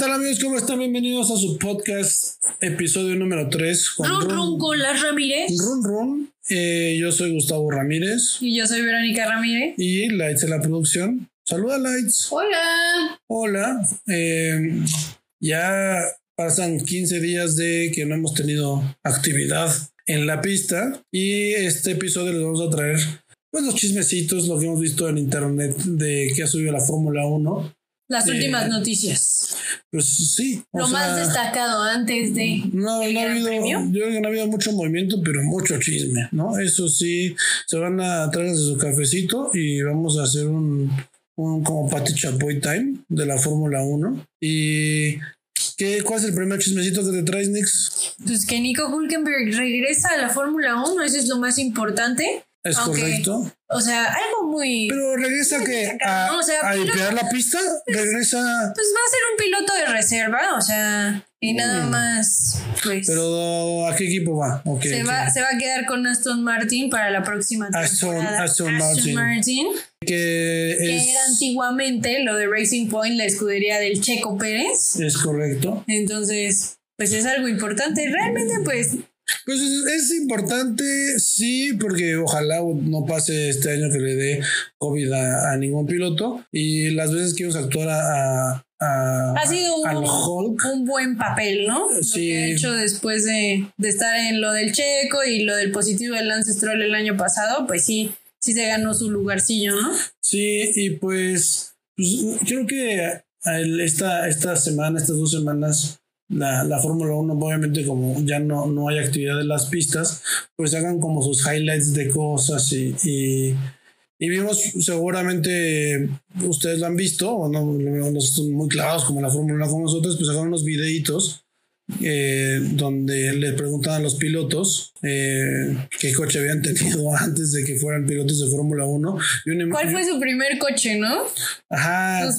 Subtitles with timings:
[0.00, 0.38] tal amigos?
[0.42, 0.78] ¿Cómo están?
[0.78, 3.96] Bienvenidos a su podcast, episodio número 3.
[3.98, 5.50] Run Run con las Ramírez.
[5.58, 6.32] Run Run.
[6.48, 8.38] Eh, yo soy Gustavo Ramírez.
[8.40, 9.74] Y yo soy Verónica Ramírez.
[9.76, 11.28] Y Lights en la producción.
[11.44, 12.28] Saluda Lights.
[12.30, 13.20] Hola.
[13.26, 13.86] Hola.
[14.06, 14.80] Eh,
[15.38, 16.00] ya
[16.34, 19.70] pasan 15 días de que no hemos tenido actividad
[20.06, 21.04] en la pista.
[21.12, 22.96] Y este episodio les vamos a traer
[23.50, 27.26] pues, los chismecitos, lo que hemos visto en internet de que ha subido la Fórmula
[27.26, 27.79] 1
[28.10, 29.56] las últimas noticias.
[29.90, 30.62] Pues sí.
[30.72, 32.62] Lo más destacado antes de.
[32.72, 33.52] No, no ha habido.
[33.52, 36.58] Yo creo que no ha habido mucho movimiento, pero mucho chisme, ¿no?
[36.58, 37.34] Eso sí,
[37.66, 40.90] se van a traer su cafecito y vamos a hacer un,
[41.36, 44.26] un como Patty Chapoy Time de la Fórmula 1.
[44.40, 45.18] Y.
[45.76, 48.14] ¿Qué, ¿Cuál es el primer chismecito que te traes, Nix?
[48.26, 52.44] Pues que Nico Hulkenberg regresa a la Fórmula 1, eso es lo más importante.
[52.62, 53.50] Es correcto.
[53.68, 54.88] O sea, algo muy.
[54.88, 58.72] Pero regresa que a, a limpiar la pista, pues, regresa.
[58.74, 61.90] Pues va a ser un piloto de reserva, o sea, y nada mm.
[61.90, 62.62] más.
[62.82, 64.62] Pues, Pero ¿a qué equipo va?
[64.82, 68.42] se, Va, se va a quedar con Aston Martin para la próxima temporada.
[68.42, 69.68] Aston, Aston, Martin.
[70.00, 74.96] Que, era antiguamente lo de Racing Point, la escudería del Checo Pérez.
[74.96, 75.82] Es correcto.
[75.86, 78.06] Entonces, pues es algo importante.
[78.10, 78.96] Realmente, pues
[79.44, 80.84] pues es, importante,
[81.18, 84.40] sí, porque ojalá no pase este año que le dé
[84.78, 86.44] COVID a, ningún piloto.
[86.52, 91.88] Y las veces que íbamos a actuar a, ha sido un, buen papel, ¿no?
[92.02, 92.32] Sí.
[92.32, 96.54] Lo hecho después de, estar en lo del Checo y lo del positivo del Lance
[96.54, 99.90] Stroll el año pasado, pues sí, sí se ganó su lugarcillo, ¿no?
[100.20, 103.20] Sí, y pues, pues creo que
[103.82, 105.99] esta, esta semana, estas dos semanas,
[106.30, 110.22] la, la Fórmula 1, obviamente como ya no, no hay actividad en las pistas,
[110.56, 116.08] pues hagan como sus highlights de cosas y, y, vimos seguramente,
[116.44, 119.84] ustedes lo han visto, o no, no son muy claros como la Fórmula 1 como
[119.84, 121.44] nosotros, pues hagan unos videitos
[122.00, 127.76] eh, donde le preguntan a los pilotos eh, qué coche habían tenido antes de que
[127.76, 129.18] fueran pilotos de Fórmula 1.
[129.70, 131.22] ¿Cuál fue su primer coche, no?
[131.68, 132.30] Ajá.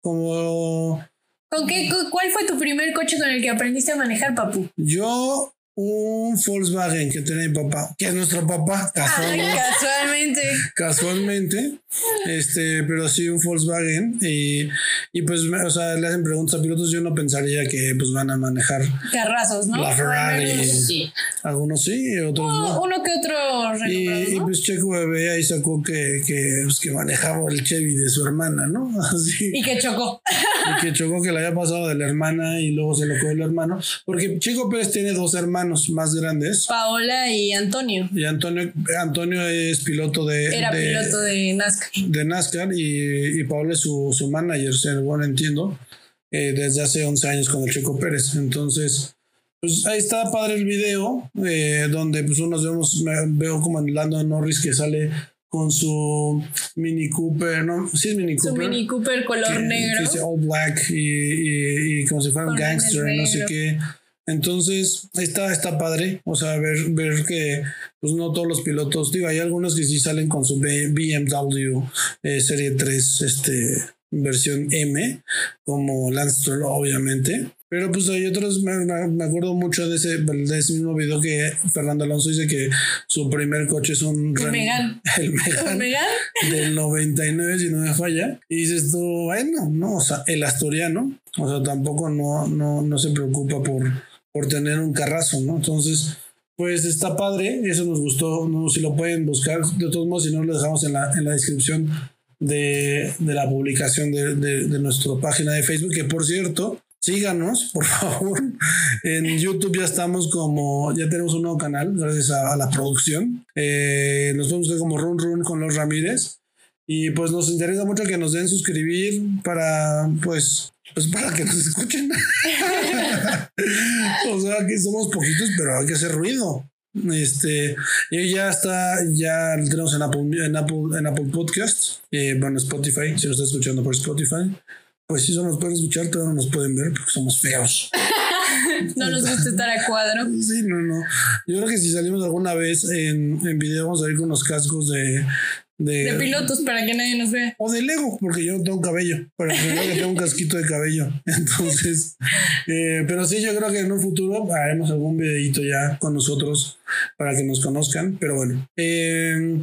[0.00, 1.04] Como
[1.52, 4.70] ¿Con qué, ¿Cuál fue tu primer coche con el que aprendiste a manejar, papu?
[4.76, 10.42] Yo un Volkswagen que tiene mi papá, que es nuestro papá, casualmente.
[10.74, 11.78] casualmente.
[12.26, 14.18] Este, pero sí un Volkswagen.
[14.20, 14.68] Y,
[15.12, 16.90] y pues, o sea, le hacen preguntas a pilotos.
[16.90, 19.78] Yo no pensaría que pues van a manejar carrazos, ¿no?
[19.78, 20.64] La Ferrari.
[20.64, 21.10] Sí.
[21.42, 22.82] Algunos sí, otros no.
[22.82, 23.88] Uno que otro.
[23.88, 28.08] Y, y, pues Checo Bebé ahí sacó que, que, pues, que manejaba el Chevy de
[28.10, 28.90] su hermana, ¿no?
[29.00, 29.50] Así.
[29.54, 30.20] Y que chocó.
[30.66, 33.30] Y que chocó que le había pasado de la hermana y luego se lo cogió
[33.30, 33.80] el hermano.
[34.04, 36.66] Porque Checo Pérez tiene dos hermanos más grandes.
[36.66, 38.08] Paola y Antonio.
[38.12, 40.56] Y Antonio, Antonio es piloto de...
[40.56, 41.90] Era piloto de NASCAR.
[42.06, 45.78] De NASCAR y, y Paola es su, su manager, según entiendo,
[46.30, 48.34] eh, desde hace 11 años con el Chico Pérez.
[48.34, 49.16] Entonces,
[49.60, 54.22] pues ahí está padre el video, eh, donde pues unos vemos, veo como en Lando
[54.24, 55.10] Norris que sale
[55.52, 56.42] con su
[56.76, 57.86] Mini Cooper, ¿no?
[57.86, 58.64] Sí es Mini Cooper.
[58.64, 59.98] Su Mini Cooper color negro.
[59.98, 63.78] Que dice all black y, y, como si fuera un gangster, no sé qué.
[64.26, 67.64] Entonces, está, está padre, o sea, ver, ver que
[68.00, 71.82] pues no todos los pilotos, digo, hay algunos que sí salen con su BMW
[72.22, 73.76] eh, Serie 3, este,
[74.12, 75.22] versión M,
[75.64, 77.50] como Lance Stroll, obviamente.
[77.68, 81.52] Pero pues hay otros, me, me, acuerdo mucho de ese, de ese mismo video que
[81.72, 82.68] Fernando Alonso dice que
[83.08, 84.34] su primer coche es un...
[84.40, 85.02] El Megan.
[85.18, 86.04] El Megan.
[86.50, 88.38] Del 99, si no me falla.
[88.48, 92.98] Y dices tú, bueno, no, o sea, el asturiano, o sea, tampoco no, no, no
[92.98, 93.90] se preocupa por
[94.32, 95.56] por tener un carrazo, ¿no?
[95.56, 96.16] Entonces,
[96.56, 100.34] pues está padre, eso nos gustó, no, si lo pueden buscar, de todos modos, si
[100.34, 101.88] no, lo dejamos en la, en la descripción
[102.42, 107.84] de, de la publicación de, de, nuestra página de Facebook, que por cierto, síganos, por
[107.84, 108.42] favor.
[109.04, 113.46] En YouTube ya estamos como, ya tenemos un nuevo canal, gracias a, la producción.
[113.54, 116.38] Eh, nos vamos a como Run Run con los Ramírez.
[116.84, 121.56] Y pues nos interesa mucho que nos den suscribir para, pues, pues para que nos
[121.66, 122.10] escuchen.
[124.32, 126.68] o sea, que somos poquitos, pero hay que hacer ruido.
[126.94, 127.74] Este,
[128.10, 132.58] y ya está, ya lo tenemos en Apple, en Apple, en Apple Podcasts, eh, bueno,
[132.58, 134.54] Spotify, si lo está escuchando por Spotify,
[135.06, 137.90] pues sí, solo nos pueden escuchar, pero no nos pueden ver porque somos feos.
[138.96, 140.24] no nos gusta estar a cuadro.
[140.40, 141.02] Sí, no, no.
[141.46, 144.44] Yo creo que si salimos alguna vez en, en video, vamos a ir con unos
[144.44, 145.24] cascos de,
[145.84, 147.54] de, pilotos para que nadie nos vea.
[147.58, 150.64] O de Lego, porque yo no tengo cabello, para que que tengo un casquito de
[150.64, 151.08] cabello.
[151.26, 152.16] Entonces,
[152.66, 156.78] eh, pero sí, yo creo que en un futuro haremos algún videito ya con nosotros
[157.16, 158.16] para que nos conozcan.
[158.18, 159.58] Pero bueno, eh,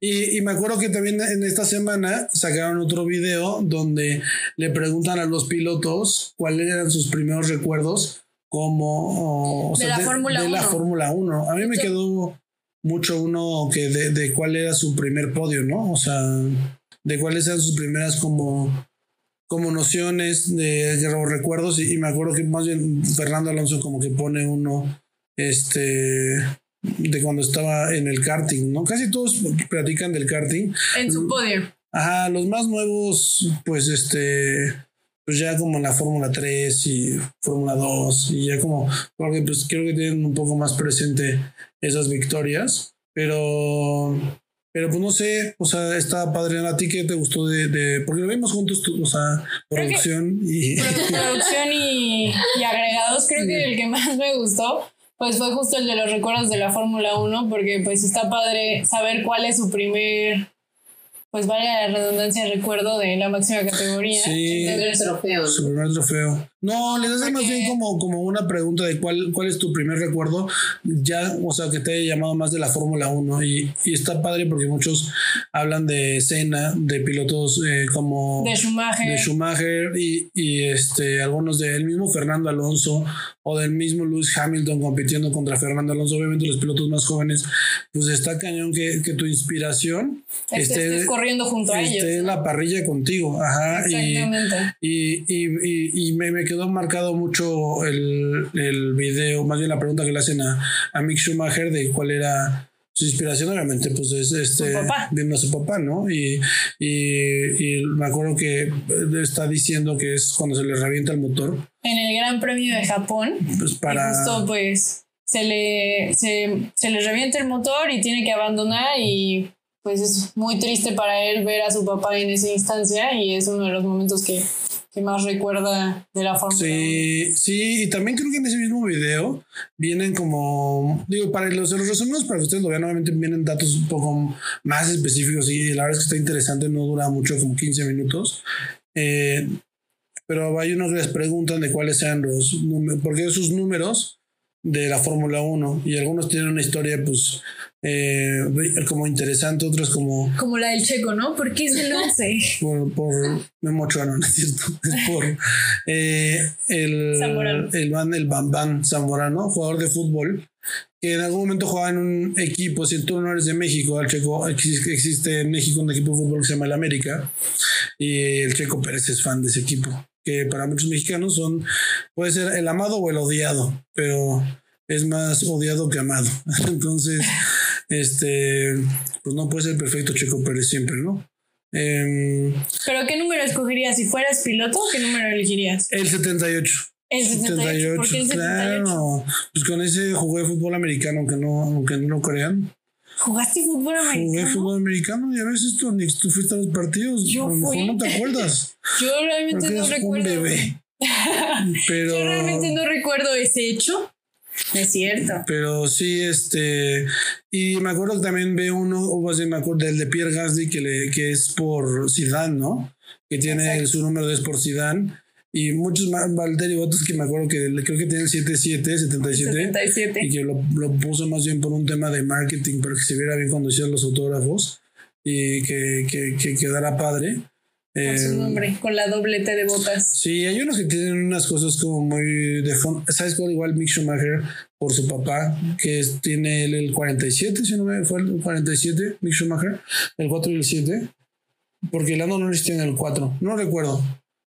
[0.00, 4.22] Y, y, me acuerdo que también en esta semana sacaron otro video donde
[4.56, 10.50] le preguntan a los pilotos cuáles eran sus primeros recuerdos como de, la Fórmula 1.
[10.50, 11.50] la Fórmula 1.
[11.50, 12.36] A mí me quedó
[12.82, 15.92] mucho uno que de, de, cuál era su primer podio, ¿no?
[15.92, 16.20] O sea,
[17.04, 18.86] de cuáles eran sus primeras como,
[19.48, 21.78] como nociones de, de recuerdos.
[21.78, 25.02] Y, y, me acuerdo que más bien Fernando Alonso como que pone uno,
[25.36, 26.36] este,
[26.82, 28.84] de cuando estaba en el karting, ¿no?
[28.84, 30.72] Casi todos platican del karting.
[30.98, 31.72] En su podio.
[31.92, 34.72] Ajá, los más nuevos, pues este,
[35.26, 39.66] pues ya como en la Fórmula 3 y Fórmula 2 y ya como, porque pues
[39.68, 41.40] creo que tienen un poco más presente
[41.80, 44.18] esas victorias, pero,
[44.72, 48.00] pero pues no sé, o sea, está padre, ¿a ti qué te gustó de, de
[48.02, 50.76] porque lo vimos juntos, o sea, producción y...
[51.10, 54.84] Producción y, y agregados, creo que el que más me gustó
[55.16, 58.86] pues fue justo el de los recuerdos de la Fórmula 1, porque pues está padre
[58.86, 60.48] saber cuál es su primer
[61.30, 64.24] pues vaya la redundancia, recuerdo de la máxima categoría.
[64.24, 64.66] Sí.
[64.66, 65.46] Su primer trofeo.
[65.46, 66.49] Su primer trofeo.
[66.62, 69.98] No, les hace más bien como, como una pregunta de cuál, cuál es tu primer
[69.98, 70.46] recuerdo,
[70.84, 73.42] ya, o sea, que te haya llamado más de la Fórmula 1.
[73.44, 75.10] Y, y, está padre porque muchos
[75.52, 78.44] hablan de Senna, de pilotos eh, como...
[78.44, 79.08] De Schumacher.
[79.08, 83.06] De Schumacher y, y este, algunos del mismo Fernando Alonso
[83.42, 86.16] o del mismo Lewis Hamilton compitiendo contra Fernando Alonso.
[86.16, 87.42] Obviamente los pilotos más jóvenes,
[87.90, 91.94] pues está cañón que, que tu inspiración esté, estés corriendo junto a ellos.
[91.94, 93.42] Esté en la parrilla contigo.
[93.42, 93.80] Ajá.
[93.86, 94.56] Exactamente.
[94.82, 99.78] Y, y, y, y me, me quedó marcado mucho el, el, video, más bien la
[99.78, 100.60] pregunta que le hacen a,
[100.92, 104.74] a Mick Schumacher de cuál era su inspiración, obviamente, pues es este,
[105.12, 106.10] viendo a su papá, ¿no?
[106.10, 106.40] Y,
[106.80, 108.72] y, y, me acuerdo que
[109.22, 111.56] está diciendo que es cuando se le revienta el motor.
[111.84, 113.34] En el Gran Premio de Japón.
[113.58, 114.12] Pues para.
[114.12, 119.52] justo, pues, se le, se, se le revienta el motor y tiene que abandonar y
[119.82, 123.46] pues es muy triste para él ver a su papá en esa instancia y es
[123.46, 124.42] uno de los momentos que
[124.92, 128.84] que más recuerda de la Fórmula Sí, sí, y también creo que en ese mismo
[128.84, 129.44] video
[129.76, 133.88] vienen como, digo, para los, los para que ustedes lo vean, nuevamente vienen datos un
[133.88, 137.84] poco más específicos y la verdad es que está interesante, no dura mucho, como 15
[137.84, 138.42] minutos.
[138.94, 139.48] Eh,
[140.26, 144.20] pero hay unos que les preguntan de cuáles sean los números, porque sus números
[144.62, 147.42] de la Fórmula 1 y algunos tienen una historia pues
[147.82, 148.40] eh,
[148.86, 150.34] como interesante, otros como...
[150.36, 151.34] Como la del Checo, ¿no?
[151.34, 152.38] ¿Por qué se lo hace?
[152.60, 153.14] Por, por
[153.62, 154.64] Memo no es cierto.
[154.82, 155.24] Es por
[155.86, 156.38] eh,
[156.68, 157.68] el, Zamorano.
[157.72, 160.48] el, el, el Bambán Zamorano, jugador de fútbol,
[161.00, 164.08] que en algún momento jugaba en un equipo, si tú no eres de México, el
[164.08, 167.32] Checo, existe en México un equipo de fútbol que se llama el América,
[167.98, 171.64] y el Checo Pérez es fan de ese equipo, que para muchos mexicanos son,
[172.14, 174.42] puede ser el amado o el odiado, pero
[174.90, 176.28] es más odiado que amado.
[176.66, 177.24] Entonces,
[177.88, 178.74] este,
[179.22, 181.24] pues no puede ser perfecto Checo Pérez siempre, ¿no?
[181.72, 182.52] Eh,
[182.84, 183.96] ¿Pero qué número escogerías?
[183.96, 185.86] Si fueras piloto, ¿qué número elegirías?
[185.92, 186.74] El 78.
[187.08, 187.96] El 78.
[187.96, 188.84] ¿Por qué el 78?
[188.84, 189.24] Claro.
[189.52, 192.74] Pues con ese jugué fútbol americano, aunque no, aunque no lo crean.
[193.18, 194.26] ¿Jugaste fútbol americano?
[194.26, 197.28] Jugué fútbol americano y a veces tú, tú fuiste a los partidos.
[197.28, 197.86] Yo a lo mejor fui.
[197.86, 198.76] no te acuerdas.
[199.00, 200.28] Yo realmente no recuerdo.
[200.28, 200.82] un bebé.
[201.86, 204.10] Pero, Yo realmente no recuerdo ese hecho.
[204.74, 205.32] Es cierto.
[205.46, 207.06] pero sí, este.
[207.50, 210.32] Y me acuerdo que también ve uno, o más bien me acuerdo del de Pierre
[210.32, 212.94] Gasly, que, le, que es por Zidane, ¿no?
[213.28, 213.88] Que tiene Exacto.
[213.88, 215.12] su número es por Zidane.
[215.52, 219.52] Y muchos más, Valtteri Bottas que me acuerdo que creo que tiene el 77, 77.
[219.52, 220.20] 77.
[220.22, 223.16] y que lo, lo puso más bien por un tema de marketing para que se
[223.16, 224.80] viera bien cuando hicieron los autógrafos
[225.24, 227.40] y que, que, que quedara padre.
[228.06, 230.12] Con su Eh, nombre, con la doble T de botas.
[230.18, 233.04] Sí, hay unos que tienen unas cosas como muy de fondo.
[233.08, 233.52] ¿Sabes cuál?
[233.52, 234.42] Igual Mick Schumacher
[234.78, 239.16] por su papá, que es- tiene el, el 47, si no me fue el 47,
[239.20, 239.80] Mick Schumacher,
[240.18, 241.08] el 4 y el 7.
[241.90, 244.02] Porque Lando Norris tiene el 4, no recuerdo.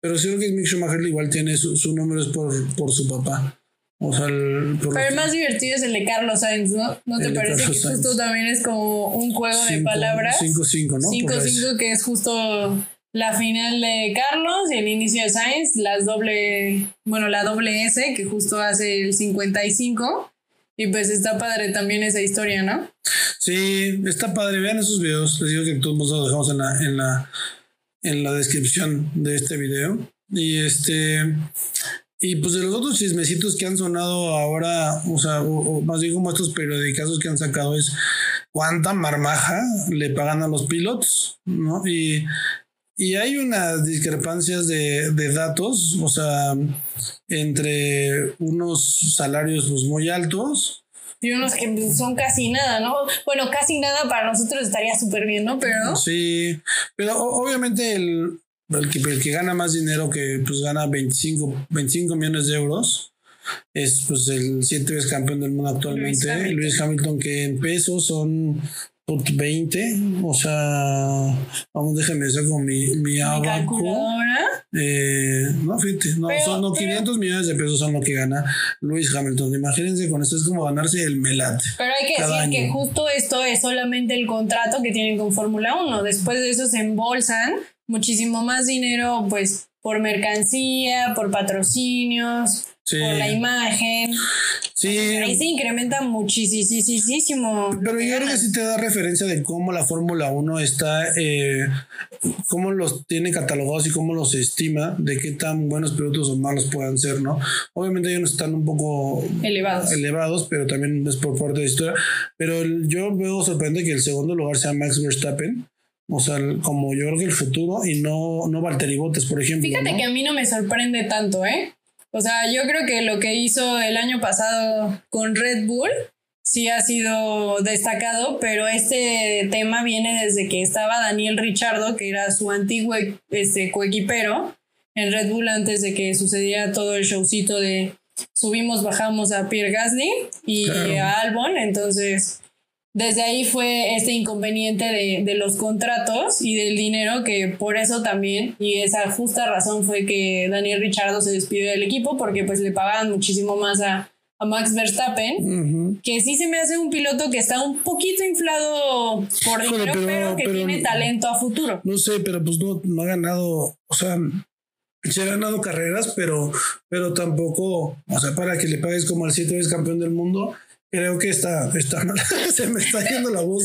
[0.00, 3.08] Pero sí creo que Mick Schumacher igual tiene su, su número es por, por su
[3.08, 3.60] papá.
[3.98, 7.00] O sea, el, Pero el más divertido es el de Carlos Sainz, ¿no?
[7.06, 7.96] ¿No te parece Carlos que Sainz.
[7.96, 10.36] justo también es como un juego de palabras?
[10.40, 11.26] 5-5, ¿no?
[11.26, 11.40] Por ahí.
[11.50, 16.86] 5-5 que es justo la final de Carlos y el inicio de Sainz, las doble,
[17.04, 20.32] bueno, la doble S que justo hace el 55
[20.76, 22.90] y pues está padre también esa historia, ¿no?
[23.38, 24.60] Sí, está padre.
[24.60, 25.40] Vean esos videos.
[25.40, 27.30] Les digo que todos los dejamos en la, en la,
[28.02, 29.98] en la descripción de este video.
[30.30, 31.34] Y este.
[32.18, 36.00] Y pues de los otros chismecitos que han sonado ahora, o sea, o, o más
[36.00, 37.92] bien como estos periodicazos que han sacado es
[38.50, 41.86] cuánta marmaja le pagan a los pilotos, ¿no?
[41.86, 42.25] Y,
[42.96, 46.54] y hay unas discrepancias de, de datos, o sea,
[47.28, 50.86] entre unos salarios pues, muy altos
[51.20, 52.94] y unos que son casi nada, ¿no?
[53.24, 55.58] Bueno, casi nada para nosotros estaría súper bien, ¿no?
[55.58, 55.96] Pero...
[55.96, 56.60] Sí,
[56.94, 62.16] pero obviamente el, el, que, el que gana más dinero, que pues gana 25, 25
[62.16, 63.14] millones de euros,
[63.72, 68.60] es pues el siete veces campeón del mundo actualmente, Luis Hamilton, que en pesos son
[69.08, 71.32] 20, o sea,
[71.72, 73.78] vamos, déjeme hacer con mi, mi abaco.
[74.72, 78.44] Eh, no, fíjate, no, son no, 500 millones de pesos son lo que gana
[78.80, 79.54] Luis Hamilton.
[79.54, 81.64] Imagínense con esto es como ganarse el melate.
[81.78, 85.76] Pero hay que decir que justo esto es solamente el contrato que tienen con Fórmula
[85.76, 86.02] 1.
[86.02, 87.54] Después de eso se embolsan
[87.86, 94.14] muchísimo más dinero, pues, por mercancía, por patrocinios, por la imagen.
[94.74, 94.88] Sí.
[94.98, 97.70] Ahí se incrementa muchísimo.
[97.82, 101.66] Pero yo creo que sí te da referencia de cómo la Fórmula 1 está, eh,
[102.46, 106.68] cómo los tiene catalogados y cómo los estima, de qué tan buenos pilotos o malos
[106.72, 107.38] puedan ser, ¿no?
[107.72, 111.94] Obviamente ellos están un poco elevados, elevados pero también es por parte de historia.
[112.36, 115.66] Pero yo veo sorprendente que el segundo lugar sea Max Verstappen.
[116.08, 119.68] O sea, como yo creo que el futuro y no, no Valtteri Bottas, por ejemplo.
[119.68, 121.72] Fíjate que a mí no me sorprende tanto, ¿eh?
[122.12, 125.90] O sea, yo creo que lo que hizo el año pasado con Red Bull
[126.42, 132.30] sí ha sido destacado, pero este tema viene desde que estaba Daniel Richardo, que era
[132.30, 132.94] su antiguo
[133.30, 134.56] este, coequipero
[134.94, 137.92] en Red Bull antes de que sucediera todo el showcito de
[138.32, 140.10] subimos, bajamos a Pierre Gasly
[140.46, 142.40] y a Albon, entonces
[142.96, 148.56] desde ahí fue este inconveniente de, los contratos y del dinero que por eso también
[148.58, 152.72] y esa justa razón fue que Daniel Richardo se despidió del equipo porque pues le
[152.72, 157.62] pagaban muchísimo más a, Max Verstappen, que sí se me hace un piloto que está
[157.62, 161.80] un poquito inflado por dinero, pero, que tiene talento a futuro.
[161.84, 164.18] No sé, pero pues no, no ha ganado, o sea,
[165.02, 166.52] se ha ganado carreras, pero,
[166.90, 170.54] pero tampoco, o sea, para que le pagues como al siete veces campeón del mundo,
[170.90, 172.02] Creo que está, está
[172.52, 173.64] se me está yendo la voz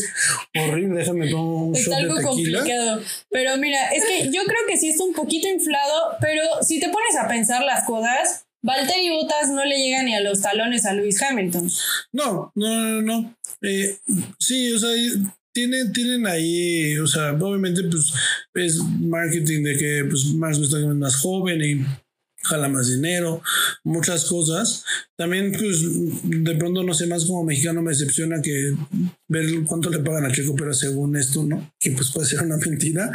[0.55, 0.99] horrible.
[0.99, 3.01] Déjame tomar un Está algo complicado.
[3.29, 6.89] Pero mira, es que yo creo que sí está un poquito inflado, pero si te
[6.89, 10.93] pones a pensar las cosas, Valtteri Bottas no le llega ni a los talones a
[10.93, 11.69] Lewis Hamilton.
[12.11, 13.35] No, no, no, no.
[13.61, 13.97] Eh,
[14.39, 14.89] sí, o sea,
[15.53, 18.13] tienen, tienen ahí, o sea, obviamente, pues
[18.53, 21.85] es marketing de que pues más está más joven y
[22.43, 23.41] jala más dinero,
[23.83, 24.83] muchas cosas.
[25.15, 25.81] También, pues,
[26.23, 28.75] de pronto, no sé, más como mexicano me decepciona que
[29.27, 31.73] ver cuánto le pagan a Checo, pero según esto, ¿no?
[31.79, 33.11] Que pues puede ser una mentira.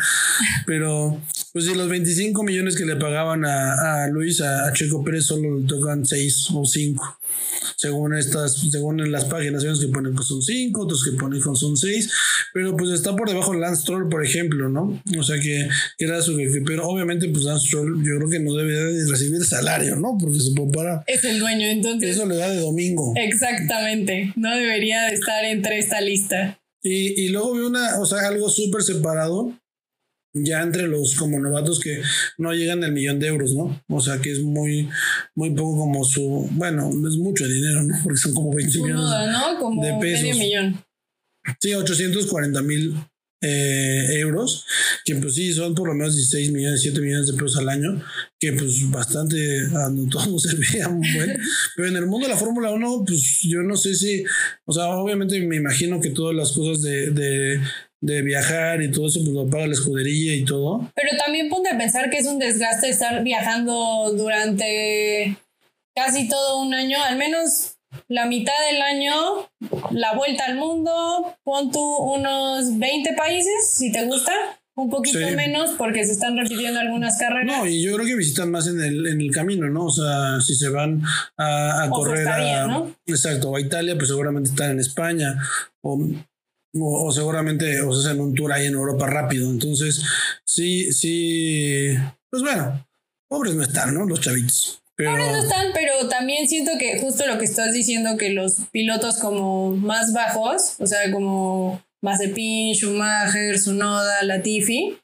[0.66, 1.20] Pero,
[1.56, 5.58] pues, si los 25 millones que le pagaban a, Luis, a, a, Checo Pérez, solo
[5.58, 7.18] le tocan 6 o 5
[7.76, 11.40] según estas, según las páginas, hay unos que ponen que son 5, otros que ponen
[11.40, 12.10] que son 6,
[12.54, 15.02] pero pues está por debajo Lance Troll, por ejemplo, ¿no?
[15.18, 18.54] O sea que, era su jefe, pero obviamente pues Lance Troll yo creo que no
[18.54, 20.16] debe de recibir salario, ¿no?
[20.18, 22.16] Porque su papá es el dueño, entonces.
[22.16, 23.12] Eso le da de domingo.
[23.16, 26.60] Exactamente, no debería de estar entre esta lista.
[26.82, 29.52] Y, y luego vi una, o sea, algo súper separado
[30.44, 32.02] ya entre los como novatos que
[32.38, 33.82] no llegan al millón de euros, ¿no?
[33.88, 34.88] O sea que es muy,
[35.34, 37.94] muy poco como su, bueno, no es mucho dinero, ¿no?
[38.02, 39.58] Porque son como 20 millones ¿no?
[39.60, 40.22] como de pesos.
[40.22, 40.84] Medio millón.
[41.60, 42.96] Sí, 840 mil
[43.42, 44.64] eh, euros,
[45.04, 48.02] que pues sí, son por lo menos 16 millones, 7 millones de pesos al año,
[48.40, 51.38] que pues bastante a todos servía muy buen.
[51.76, 54.24] Pero en el mundo de la Fórmula 1, pues yo no sé si,
[54.64, 57.60] o sea, obviamente me imagino que todas las cosas de de
[58.00, 60.90] viajar y todo eso, pues lo paga la escudería y todo.
[60.94, 65.36] Pero también ponte a pensar que es un desgaste estar viajando durante
[65.94, 67.76] casi todo un año, al menos
[68.08, 69.48] la mitad del año,
[69.90, 74.32] la vuelta al mundo, pon tú unos 20 países, si te gusta.
[74.78, 77.46] Un poquito menos porque se están repitiendo algunas carreras.
[77.46, 79.86] No, y yo creo que visitan más en el, en el camino, ¿no?
[79.86, 81.00] O sea, si se van
[81.38, 82.94] a, a correr a, ¿no?
[83.06, 85.38] exacto, a Italia, pues seguramente están en España.
[85.80, 85.98] O
[86.80, 89.50] o, seguramente o se hacen un tour ahí en Europa rápido.
[89.50, 90.02] Entonces,
[90.44, 91.96] sí, sí,
[92.30, 92.86] pues bueno,
[93.28, 94.04] pobres no están, ¿no?
[94.06, 94.82] Los chavitos.
[94.96, 99.18] Pobres no están, pero también siento que justo lo que estás diciendo, que los pilotos
[99.18, 104.98] como más bajos, o sea, como Mazepin, Schumacher, Sunoda, Latifi,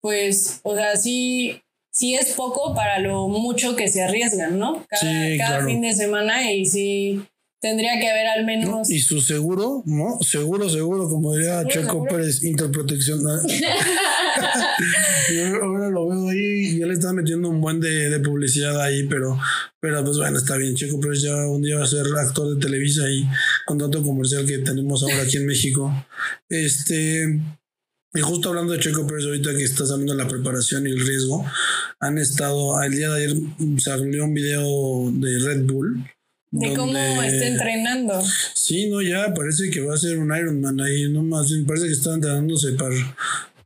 [0.00, 4.84] pues, o sea, sí, sí es poco para lo mucho que se arriesgan, ¿no?
[4.88, 7.22] Cada, fin de semana y sí
[7.60, 8.88] Tendría que haber al menos.
[8.88, 10.20] Y su seguro, ¿no?
[10.20, 13.20] Seguro, seguro, como diría Checo Pérez, Interprotección.
[15.34, 18.80] Yo ahora lo veo ahí y ya le está metiendo un buen de, de, publicidad
[18.80, 19.36] ahí, pero,
[19.80, 20.76] pero pues bueno, está bien.
[20.76, 23.26] Checo Pérez ya un día va a ser actor de Televisa y
[23.66, 25.92] contrato comercial que tenemos ahora aquí en México.
[26.48, 27.40] Este.
[28.14, 31.44] Y justo hablando de Checo Pérez, ahorita que está saliendo la preparación y el riesgo,
[31.98, 33.36] han estado, el día de ayer
[33.78, 36.04] salió un video de Red Bull
[36.50, 38.22] De cómo está entrenando.
[38.54, 41.92] Sí, no, ya parece que va a ser un Ironman ahí, no más, parece que
[41.92, 42.94] está entrenándose para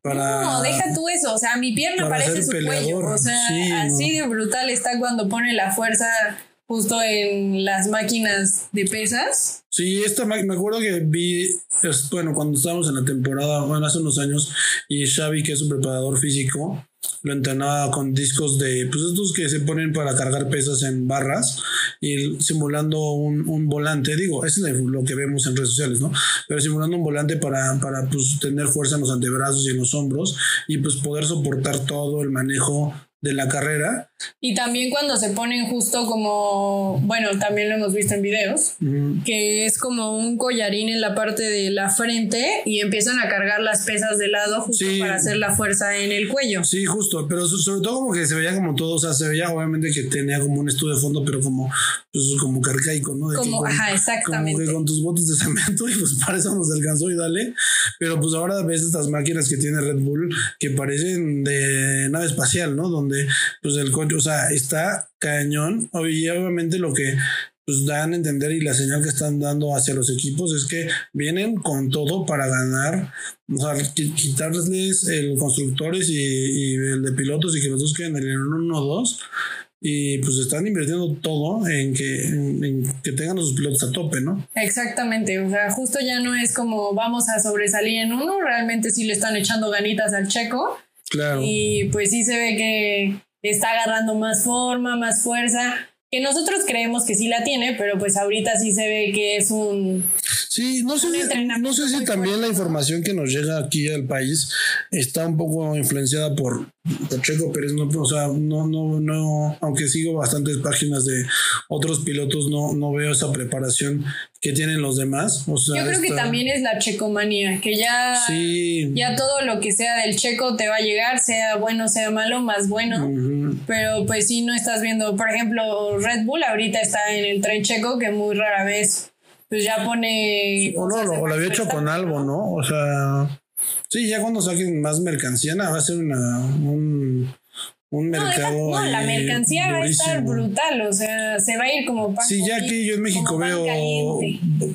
[0.02, 1.32] para, no, deja tú eso.
[1.32, 2.98] O sea, mi pierna parece su cuello.
[2.98, 6.06] O sea, así de brutal está cuando pone la fuerza
[6.66, 9.64] justo en las máquinas de pesas.
[9.68, 11.48] Sí, esta me acuerdo que vi,
[12.10, 14.52] bueno, cuando estábamos en la temporada, bueno, hace unos años,
[14.88, 16.84] y Xavi, que es un preparador físico,
[17.22, 21.60] lo entrenaba con discos de, pues estos que se ponen para cargar pesas en barras
[22.00, 26.12] y simulando un, un volante, digo, eso es lo que vemos en redes sociales, ¿no?
[26.48, 29.94] Pero simulando un volante para, para pues, tener fuerza en los antebrazos y en los
[29.94, 30.36] hombros
[30.68, 34.11] y pues poder soportar todo el manejo de la carrera.
[34.40, 38.74] Y también cuando se ponen justo como, bueno, también lo hemos visto en videos,
[39.24, 43.60] que es como un collarín en la parte de la frente y empiezan a cargar
[43.60, 46.64] las pesas de lado justo para hacer la fuerza en el cuello.
[46.64, 49.50] Sí, justo, pero sobre todo como que se veía como todo, o sea, se veía
[49.50, 51.70] obviamente que tenía como un estudio de fondo, pero como,
[52.12, 53.32] pues, como carcaico, ¿no?
[53.34, 54.52] como, ajá, exactamente.
[54.52, 57.54] Como que con tus botes de cemento y pues para eso nos alcanzó y dale,
[57.98, 62.76] pero pues ahora ves estas máquinas que tiene Red Bull que parecen de nave espacial,
[62.76, 62.88] ¿no?
[62.88, 63.26] Donde
[63.62, 65.90] pues el coche, o sea, está cañón.
[66.08, 67.16] Y obviamente lo que
[67.64, 70.88] pues dan a entender y la señal que están dando hacia los equipos es que
[71.12, 73.12] vienen con todo para ganar,
[73.48, 78.24] o sea, quitarles el constructores y, el de pilotos y que los dos queden en
[78.24, 79.18] el 1-2
[79.84, 84.48] y pues están invirtiendo todo en que, en, que tengan los pilotos a tope, ¿no?
[84.54, 89.04] Exactamente, o sea, justo ya no es como vamos a sobresalir en uno, realmente sí
[89.04, 90.78] le están echando ganitas al checo
[91.42, 95.74] y pues sí se ve que está agarrando más forma, más fuerza,
[96.12, 99.50] que nosotros creemos que sí la tiene, pero pues ahorita sí se ve que es
[99.50, 100.04] un...
[100.50, 101.08] Sí, no sé,
[101.58, 104.50] no sé si también la información que nos llega aquí al país
[104.90, 106.66] está un poco influenciada por,
[107.22, 111.24] Checo Pérez, no, o sea, no, no, no, aunque sigo bastantes páginas de
[111.70, 114.04] otros pilotos, no, no veo esa preparación
[114.42, 115.44] que tienen los demás.
[115.46, 118.16] O sea, Yo creo que también es la checomanía, que ya,
[118.92, 122.40] ya todo lo que sea del checo te va a llegar, sea bueno, sea malo,
[122.40, 123.08] más bueno.
[123.68, 127.62] Pero pues sí, no estás viendo, por ejemplo, Red Bull ahorita está en el tren
[127.62, 129.12] checo, que muy rara vez
[129.48, 130.72] pues ya pone...
[130.76, 132.52] o no, lo había hecho con algo, ¿no?
[132.52, 133.38] O sea...
[133.88, 137.32] Sí, ya cuando saquen más mercancía, va a ser una, un,
[137.92, 138.70] un mercado.
[138.70, 142.26] No, la mercancía va a estar brutal, o sea, se va a ir como pan
[142.26, 143.66] Sí, ya que yo en México veo,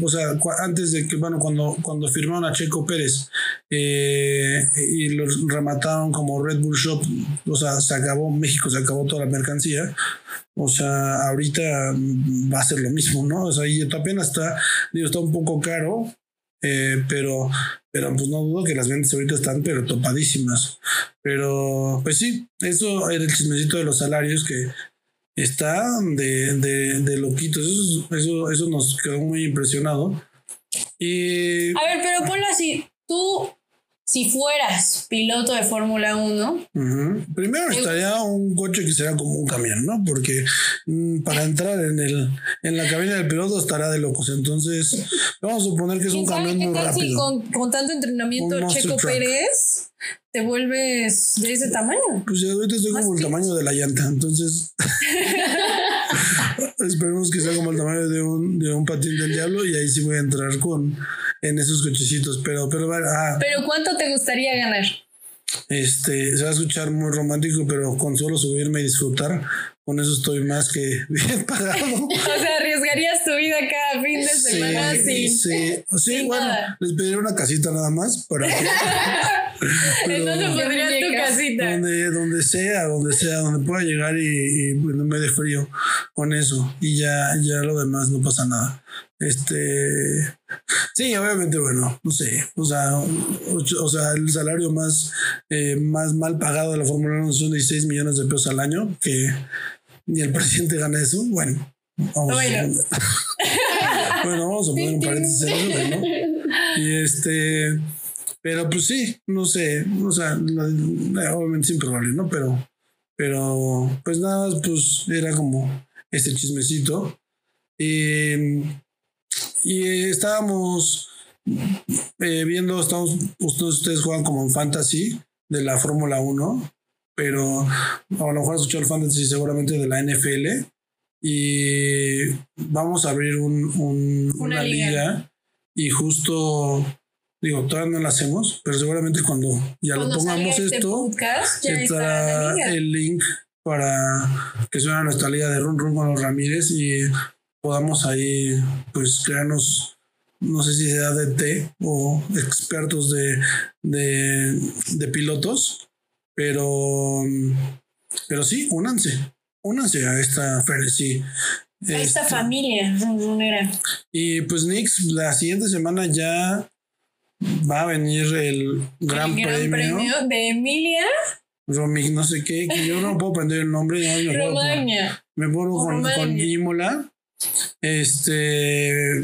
[0.02, 3.30] o sea, antes de que, bueno, cuando, cuando firmaron a Checo Pérez
[3.72, 7.02] eh, y los remataron como Red Bull Shop,
[7.48, 9.96] o sea, se acabó, México se acabó toda la mercancía.
[10.54, 11.62] O sea, ahorita
[12.54, 13.46] va a ser lo mismo, ¿no?
[13.46, 14.60] O sea, y apenas está,
[14.94, 16.06] digo, está un poco caro,
[16.62, 17.50] eh, pero,
[17.91, 20.80] pero pues no dudo que las ventas ahorita están pero topadísimas.
[21.22, 24.72] Pero pues sí, eso era el chismecito de los salarios que
[25.36, 27.63] está de, de, de loquitos.
[27.65, 30.22] Eso, eso, eso nos quedó muy impresionado.
[31.00, 31.70] Y...
[31.78, 32.86] A ver, pero ponlo así.
[33.08, 33.57] Tú
[34.08, 36.70] si fueras piloto de Fórmula 1.
[37.36, 40.02] Primero estaría un coche que sea como un camión, ¿no?
[40.06, 40.46] Porque
[40.86, 42.30] mm, para entrar en el
[42.63, 44.30] en la cabina del piloto estará de locos.
[44.30, 45.04] Entonces,
[45.41, 47.41] vamos a suponer que es un camión muy rápido.
[47.41, 49.89] Si con, tanto entrenamiento Checo Pérez
[50.32, 52.24] te vuelves de ese tamaño.
[52.26, 54.74] Pues ya ahorita estoy como el tamaño de la llanta, entonces
[56.80, 59.89] esperemos que sea como el tamaño de un, de un patín del diablo y ahí
[59.89, 60.96] sí voy a entrar con
[61.41, 64.86] en esos cochecitos, pero, pero, ah, pero ¿cuánto te gustaría ganar?
[65.69, 69.41] Este, se va a escuchar muy romántico, pero con solo subirme y disfrutar,
[69.86, 71.86] con eso estoy más que bien pagado.
[72.06, 76.45] o sea, arriesgarías tu vida cada fin de semana sí, Sí, sí bueno,
[76.80, 78.47] les pediría una casita nada más para
[80.08, 80.13] que...
[80.13, 81.71] Entonces pondrías tu casita.
[81.71, 85.69] Donde, donde sea, donde sea, donde pueda llegar y, y no me dé frío
[86.13, 86.76] con eso.
[86.82, 88.84] Y ya, ya lo demás no pasa nada.
[89.20, 90.22] Este,
[90.94, 95.12] sí, obviamente, bueno, no sé, o sea, o, sea el salario más,
[95.50, 98.96] eh, más mal pagado de la Fórmula 1 son 16 millones de pesos al año,
[99.02, 99.28] que
[100.06, 101.24] ni el presidente gana eso.
[101.30, 102.80] Bueno, vamos, bueno.
[102.92, 105.46] A, bueno, vamos a poner un paréntesis
[105.90, 106.02] ¿no?
[106.78, 107.80] Y este,
[108.42, 112.30] pero pues sí, no sé, o sea, obviamente es improbable, ¿no?
[112.30, 112.70] Pero,
[113.16, 117.20] pero, pues nada, pues era como este chismecito.
[119.63, 121.10] Y estábamos
[122.20, 126.72] eh, viendo, estamos, ustedes juegan como en fantasy de la Fórmula 1,
[127.16, 130.68] pero a lo mejor has escuchado el fantasy seguramente de la NFL.
[131.22, 135.32] Y vamos a abrir un, una, liga.
[135.76, 136.86] y justo
[137.42, 139.50] digo, todavía no la hacemos, pero seguramente cuando
[139.82, 141.10] ya lo pongamos este esto,
[141.63, 143.24] estará el link
[143.63, 147.02] para que suene a nuestra liga de Run Run con los Ramírez y
[147.62, 148.52] podamos ahí
[148.93, 149.98] pues crearnos,
[150.39, 153.41] no sé si sea de té o expertos de,
[153.84, 154.60] de,
[154.96, 155.89] de pilotos,
[156.36, 157.24] pero,
[158.28, 159.17] pero sí, únanse,
[159.63, 161.24] únanse a esta feria, sí.
[161.88, 162.98] A esta este, familia.
[164.12, 166.70] Y pues Nix, la siguiente semana ya
[167.70, 170.28] va a venir el Gran, el gran premio.
[170.28, 171.06] de Emilia.
[171.67, 174.00] Romy, no sé qué, que yo no puedo aprender el nombre.
[174.24, 175.24] No, me, Romagna.
[175.36, 177.12] me pongo con, con Imola.
[177.82, 179.23] Este,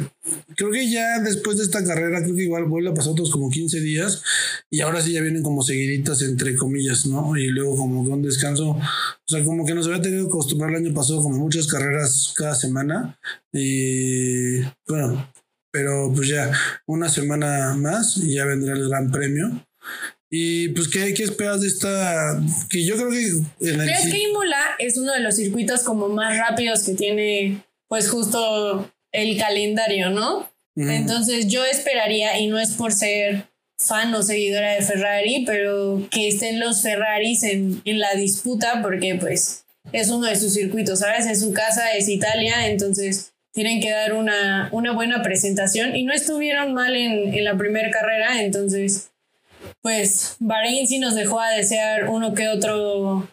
[0.56, 3.50] creo que ya después de esta carrera, creo que igual vuelve a pasar otros como
[3.50, 4.22] 15 días
[4.70, 7.36] y ahora sí ya vienen como seguiditas, entre comillas, ¿no?
[7.36, 8.82] Y luego como que un descanso, o
[9.26, 12.54] sea, como que nos había tenido que acostumbrar el año pasado como muchas carreras cada
[12.54, 13.20] semana
[13.52, 15.32] y bueno,
[15.72, 16.52] pero pues ya
[16.86, 19.66] una semana más y ya vendrá el gran premio.
[20.36, 22.42] Y pues, ¿qué, qué esperas de esta?
[22.68, 23.28] Que yo creo que...
[23.70, 23.88] En el...
[23.88, 27.64] que Imola es uno de los circuitos como más rápidos que tiene
[27.94, 30.50] pues justo el calendario, ¿no?
[30.76, 33.46] Entonces yo esperaría, y no es por ser
[33.78, 39.14] fan o seguidora de Ferrari, pero que estén los Ferraris en, en la disputa porque
[39.14, 41.28] pues es uno de sus circuitos, ¿sabes?
[41.28, 46.14] Es su casa, es Italia, entonces tienen que dar una, una buena presentación y no
[46.14, 49.12] estuvieron mal en, en la primera carrera, entonces
[49.84, 53.30] pues Bahrein sí nos dejó a desear uno que otro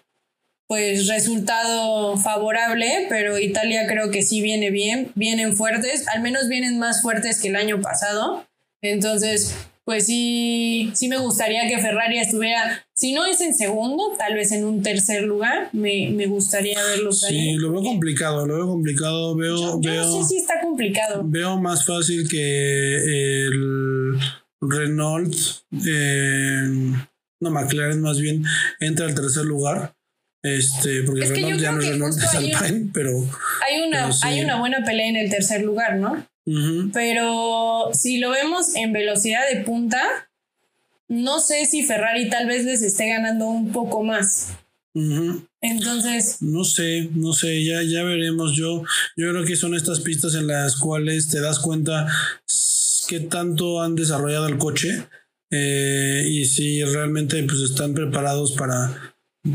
[0.70, 6.78] pues resultado favorable, pero Italia creo que sí viene bien, vienen fuertes, al menos vienen
[6.78, 8.46] más fuertes que el año pasado.
[8.80, 9.52] Entonces,
[9.84, 14.52] pues sí, sí me gustaría que Ferrari estuviera, si no es en segundo, tal vez
[14.52, 17.10] en un tercer lugar, me, gustaría verlo.
[17.10, 19.80] Sí, lo veo complicado, lo veo complicado, veo...
[19.80, 21.22] veo no sé si está complicado.
[21.24, 24.20] Veo más fácil que el
[24.60, 25.34] Renault,
[25.84, 26.62] eh,
[27.40, 28.44] no, McLaren más bien,
[28.78, 29.96] entra al tercer lugar
[30.42, 33.10] este, porque Renault ya no es Renault, es Alpine, pero.
[33.68, 36.26] Hay una, hay una buena pelea en el tercer lugar, ¿no?
[36.92, 40.02] Pero si lo vemos en velocidad de punta,
[41.06, 44.48] no sé si Ferrari tal vez les esté ganando un poco más.
[45.60, 46.40] Entonces.
[46.40, 48.56] No sé, no sé, ya, ya veremos.
[48.56, 48.82] Yo,
[49.16, 52.06] yo creo que son estas pistas en las cuales te das cuenta
[53.08, 55.06] qué tanto han desarrollado el coche
[55.50, 59.14] eh, y si realmente pues, están preparados para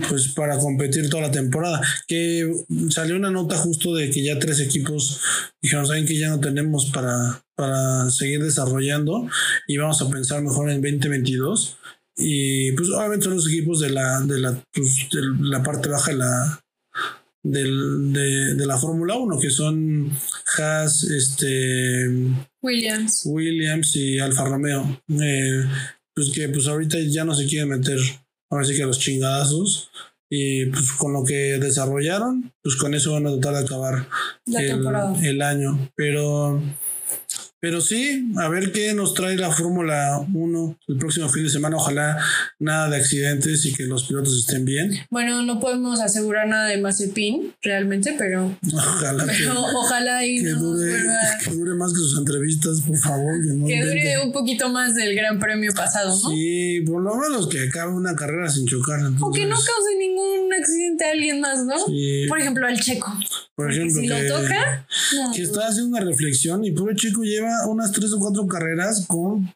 [0.09, 1.81] pues para competir toda la temporada.
[2.07, 2.51] Que
[2.89, 5.21] salió una nota justo de que ya tres equipos
[5.61, 9.27] dijeron, saben que ya no tenemos para, para seguir desarrollando
[9.67, 11.77] y vamos a pensar mejor en 2022.
[12.17, 16.11] Y pues obviamente son los equipos de la, de la, pues, de la parte baja
[16.11, 16.61] de la,
[17.43, 20.11] de, de, la Fórmula 1, que son
[20.57, 22.09] Haas, este,
[22.61, 23.23] Williams.
[23.25, 25.01] Williams y Alfa Romeo.
[25.09, 25.65] Eh,
[26.13, 27.99] pues que pues ahorita ya no se quieren meter
[28.49, 29.91] ahora sí que los chingadazos.
[30.27, 34.07] Y pues con lo que desarrollaron, pues con eso van a tratar de acabar
[34.47, 35.91] el, el, año.
[35.95, 36.61] Pero
[37.65, 41.77] pero sí, a ver qué nos trae la Fórmula 1 el próximo fin de semana.
[41.77, 42.15] Ojalá
[42.59, 44.91] nada de accidentes y que los pilotos estén bien.
[45.09, 50.93] Bueno, no podemos asegurar nada de Mazepin realmente, pero ojalá, que, ojalá y que, dure,
[51.43, 53.33] que dure más que sus entrevistas, por favor.
[53.41, 56.29] Que, dure un poquito más del Gran Premio pasado, ¿no?
[56.31, 58.99] Sí, por lo menos que acabe una carrera sin chocar.
[59.21, 61.75] O que no cause ningún accidente a alguien más, ¿no?
[62.27, 63.11] Por ejemplo, al Checo.
[63.55, 64.87] Por ejemplo, si que, lo toca,
[65.33, 69.53] que está haciendo una reflexión y pobre Checo lleva unas tres o cuatro carreras con,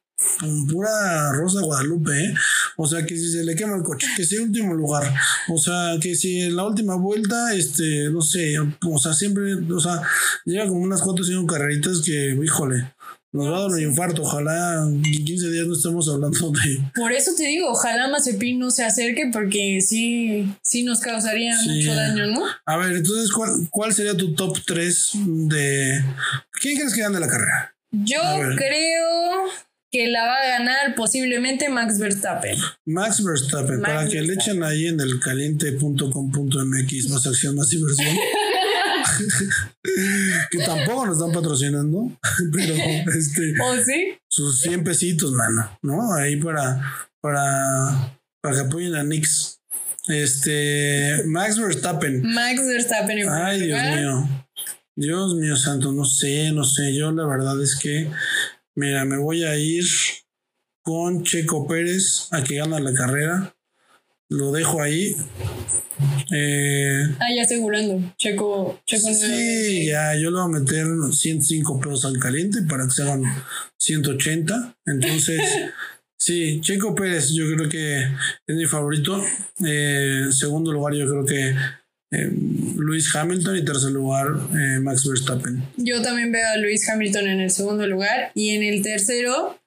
[0.69, 2.34] pura Rosa Guadalupe, ¿eh?
[2.77, 5.13] O sea, que si se le quema el coche, que sea último lugar.
[5.49, 9.79] O sea, que si en la última vuelta, este, no sé, o sea, siempre, o
[9.79, 10.01] sea,
[10.45, 12.93] lleva como unas cuatro o cinco carreritas que, híjole,
[13.32, 14.23] nos va a dar un infarto.
[14.23, 16.91] Ojalá en 15 días no estemos hablando de.
[16.95, 21.93] Por eso te digo, ojalá Mazepin no se acerque porque sí, sí nos causaría mucho
[21.93, 22.41] daño, ¿no?
[22.65, 25.12] A ver, entonces, ¿cuál, ¿cuál sería tu top 3
[25.47, 26.03] de.
[26.60, 27.75] ¿Quién crees que gane la carrera?
[27.91, 28.21] Yo
[28.55, 29.49] creo
[29.91, 32.56] que la va a ganar posiblemente Max Verstappen.
[32.86, 38.15] Max Verstappen, para que le echen ahí en el caliente.com.mx más acción, más diversión.
[40.52, 42.12] que tampoco nos están patrocinando,
[42.54, 42.73] pero
[43.17, 43.54] este.
[43.62, 44.17] ¿Oh, sí?
[44.28, 46.13] Sus 100 pesitos, mano, ¿no?
[46.13, 49.60] Ahí para, para, para que apoyen a Nix.
[50.08, 51.23] Este.
[51.25, 52.21] Max Verstappen.
[52.23, 53.30] Max Verstappen.
[53.30, 54.45] Ay, Dios mío.
[54.95, 56.93] Dios mío santo, no sé, no sé.
[56.93, 58.10] Yo la verdad es que,
[58.75, 59.86] mira, me voy a ir
[60.82, 63.55] con Checo Pérez a que gana la carrera.
[64.29, 65.15] Lo dejo ahí.
[66.32, 68.13] Eh, ah, ya asegurando.
[68.17, 72.91] Checo, Checo Sí, ya, yo le voy a meter 105 pesos al caliente para que
[72.91, 73.23] se hagan
[73.77, 74.77] 180.
[74.86, 75.41] Entonces,
[76.17, 78.03] sí, Checo Pérez, yo creo que
[78.47, 79.21] es mi favorito.
[79.65, 81.55] Eh, en segundo lugar, yo creo que
[82.12, 82.32] eh,
[82.76, 85.63] Luis Hamilton y tercer lugar eh, Max Verstappen.
[85.78, 89.60] Yo también veo a Luis Hamilton en el segundo lugar y en el tercero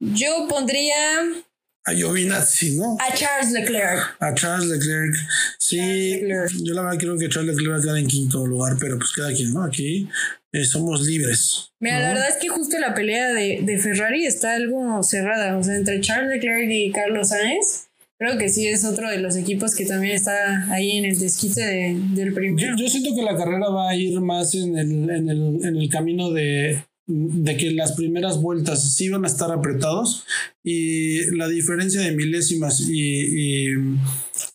[0.00, 0.96] yo pondría
[1.84, 2.96] a Giovinazzi, ¿no?
[3.00, 4.16] A Charles Leclerc.
[4.20, 5.14] A Charles Leclerc.
[5.58, 6.20] Sí,
[6.62, 9.12] yo la verdad creo que Charles Leclerc va a quedar en quinto lugar, pero pues
[9.12, 9.64] queda aquí, ¿no?
[9.64, 10.08] Aquí
[10.52, 11.72] eh, somos libres.
[11.80, 15.56] Mira, la verdad es que justo la pelea de, de, Ferrari está algo cerrada.
[15.56, 17.88] O sea, entre Charles Leclerc y Carlos Sainz,
[18.22, 21.96] creo que sí es otro de los equipos que también está ahí en el desquite
[22.14, 22.76] del primero.
[22.76, 25.88] Yo, siento que la carrera va a ir más en el, en el, en el
[25.88, 30.24] camino de de que las primeras vueltas sí van a estar apretados
[30.62, 33.72] y la diferencia de milésimas y,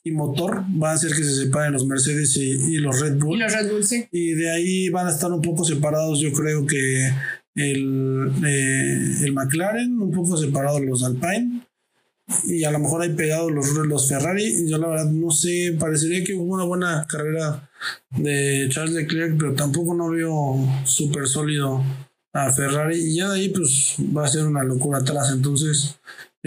[0.03, 3.37] y, motor va a hacer que se separen los Mercedes y, los Red Bull.
[3.37, 4.05] Y los Red Bull, sí.
[4.11, 7.11] Y de ahí van a estar un poco separados, yo creo que
[7.55, 11.66] el, eh, el McLaren, un poco separados los Alpine.
[12.45, 14.67] Y a lo mejor hay pegados los, los Ferrari.
[14.67, 17.69] Yo la verdad no sé, parecería que hubo una buena carrera
[18.11, 21.83] de Charles Leclerc, pero tampoco no veo súper sólido
[22.33, 22.97] a Ferrari.
[22.97, 25.97] Y ya de ahí pues va a ser una locura atrás entonces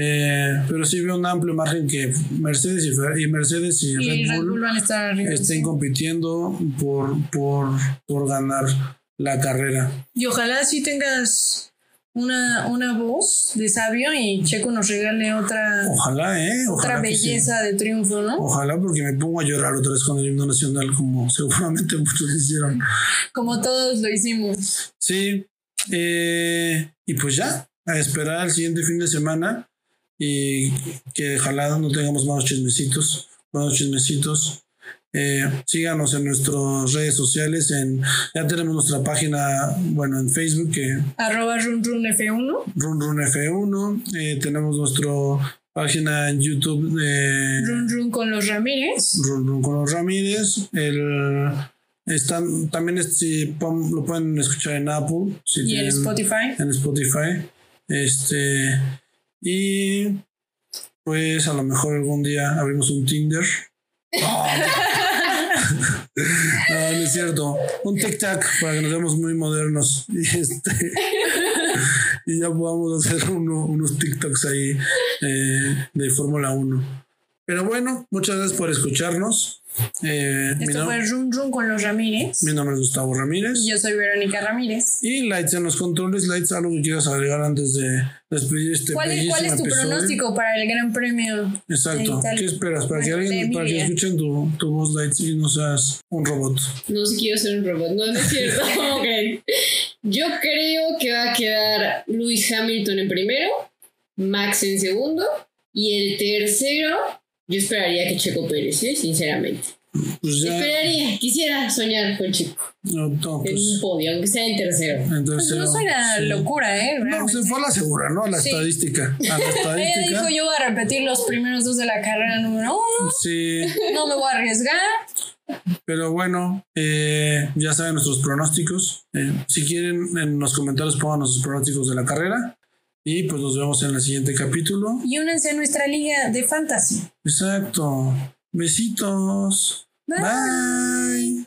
[0.03, 4.65] eh, pero sí veo un amplio margen que Mercedes y, Mercedes y, Red, Bull,
[5.29, 7.69] estén compitiendo por, por,
[8.07, 8.65] por ganar
[9.19, 9.91] la carrera.
[10.15, 11.75] Y ojalá sí tengas
[12.15, 17.75] una, una voz de sabio y Checo nos regale otra ojalá eh otra belleza de
[17.75, 21.31] triunfo no ojalá porque me pongo a llorar otra vez con el himno nacional como
[21.31, 22.81] seguramente muchos hicieron.
[23.33, 24.93] Como todos lo hicimos.
[24.99, 25.47] Sí
[25.91, 29.69] eh, y pues ya, a esperar al siguiente fin de semana
[30.19, 30.71] y
[31.15, 34.65] que ojalá no tengamos más chismecitos, más chismecitos.
[35.13, 37.71] Eh, síganos en nuestras redes sociales.
[37.71, 38.03] En,
[38.35, 40.71] ya tenemos nuestra página, bueno, en Facebook.
[40.71, 42.75] Que, Arroba RunRunF1.
[42.77, 44.17] RunRunF1.
[44.17, 45.11] Eh, tenemos nuestra
[45.73, 49.21] página en YouTube de Run con los Ramírez.
[49.25, 50.69] Run con los Ramírez.
[50.73, 51.53] El
[52.07, 55.41] están, también si lo pueden escuchar en Apple.
[55.57, 56.55] y en Spotify.
[56.59, 57.49] En Spotify.
[57.89, 58.81] Este.
[59.41, 60.07] Y
[61.05, 63.45] pues a lo mejor algún día abrimos un Tinder.
[66.71, 67.57] no, es cierto.
[67.85, 70.07] Un tic-tac para que nos veamos muy modernos.
[70.13, 70.71] Y este.
[72.27, 74.79] y ya podamos hacer unos TikToks ahí
[75.23, 77.10] eh, de Fórmula 1.
[77.51, 79.65] Pero bueno, muchas gracias por escucharnos.
[80.05, 82.45] Eh, Esto fue Rum Rum con los Ramírez.
[82.45, 83.59] Mi nombre es Gustavo Ramírez.
[83.65, 85.03] Y yo soy Verónica Ramírez.
[85.03, 86.29] Y Lights en los controles.
[86.29, 90.63] Lights, algo que quieras agregar antes de despedir este ¿Cuál, ¿cuál es tu pronóstico para
[90.63, 91.53] el Gran Premio?
[91.69, 92.21] Exacto.
[92.39, 92.87] ¿Qué esperas?
[92.87, 96.57] Para que alguien, para que escuchen tu, tu, voz, Lights, y no seas un robot.
[96.87, 97.91] No sé, quiero ser un robot.
[97.97, 98.63] No, no es cierto.
[100.03, 103.51] Yo creo que va a quedar Luis Hamilton en primero,
[104.15, 105.25] Max en segundo,
[105.73, 107.20] y el tercero
[107.51, 108.95] yo esperaría que Checo Pérez, ¿eh?
[108.95, 109.61] sinceramente.
[110.21, 112.55] Pues esperaría, quisiera soñar con Checo.
[112.85, 115.03] No, no, pues, en un podio, aunque sea en tercero.
[115.03, 117.01] En tercero pues no suena locura, ¿eh?
[117.01, 118.23] No, se fue a la segura, ¿no?
[118.23, 119.17] A la estadística.
[119.19, 119.83] A la estadística.
[119.83, 123.11] Ella dijo: Yo voy a repetir los primeros dos de la carrera número uno.
[123.21, 123.63] Sí.
[123.93, 124.77] No me voy a arriesgar.
[125.85, 129.09] Pero bueno, eh, ya saben nuestros pronósticos.
[129.13, 132.57] Eh, si quieren, en los comentarios pongan nuestros pronósticos de la carrera.
[133.05, 135.01] Y pues nos vemos en el siguiente capítulo.
[135.05, 137.03] Y únense a nuestra liga de fantasy.
[137.25, 138.15] Exacto.
[138.53, 139.89] Besitos.
[140.07, 141.40] Bye.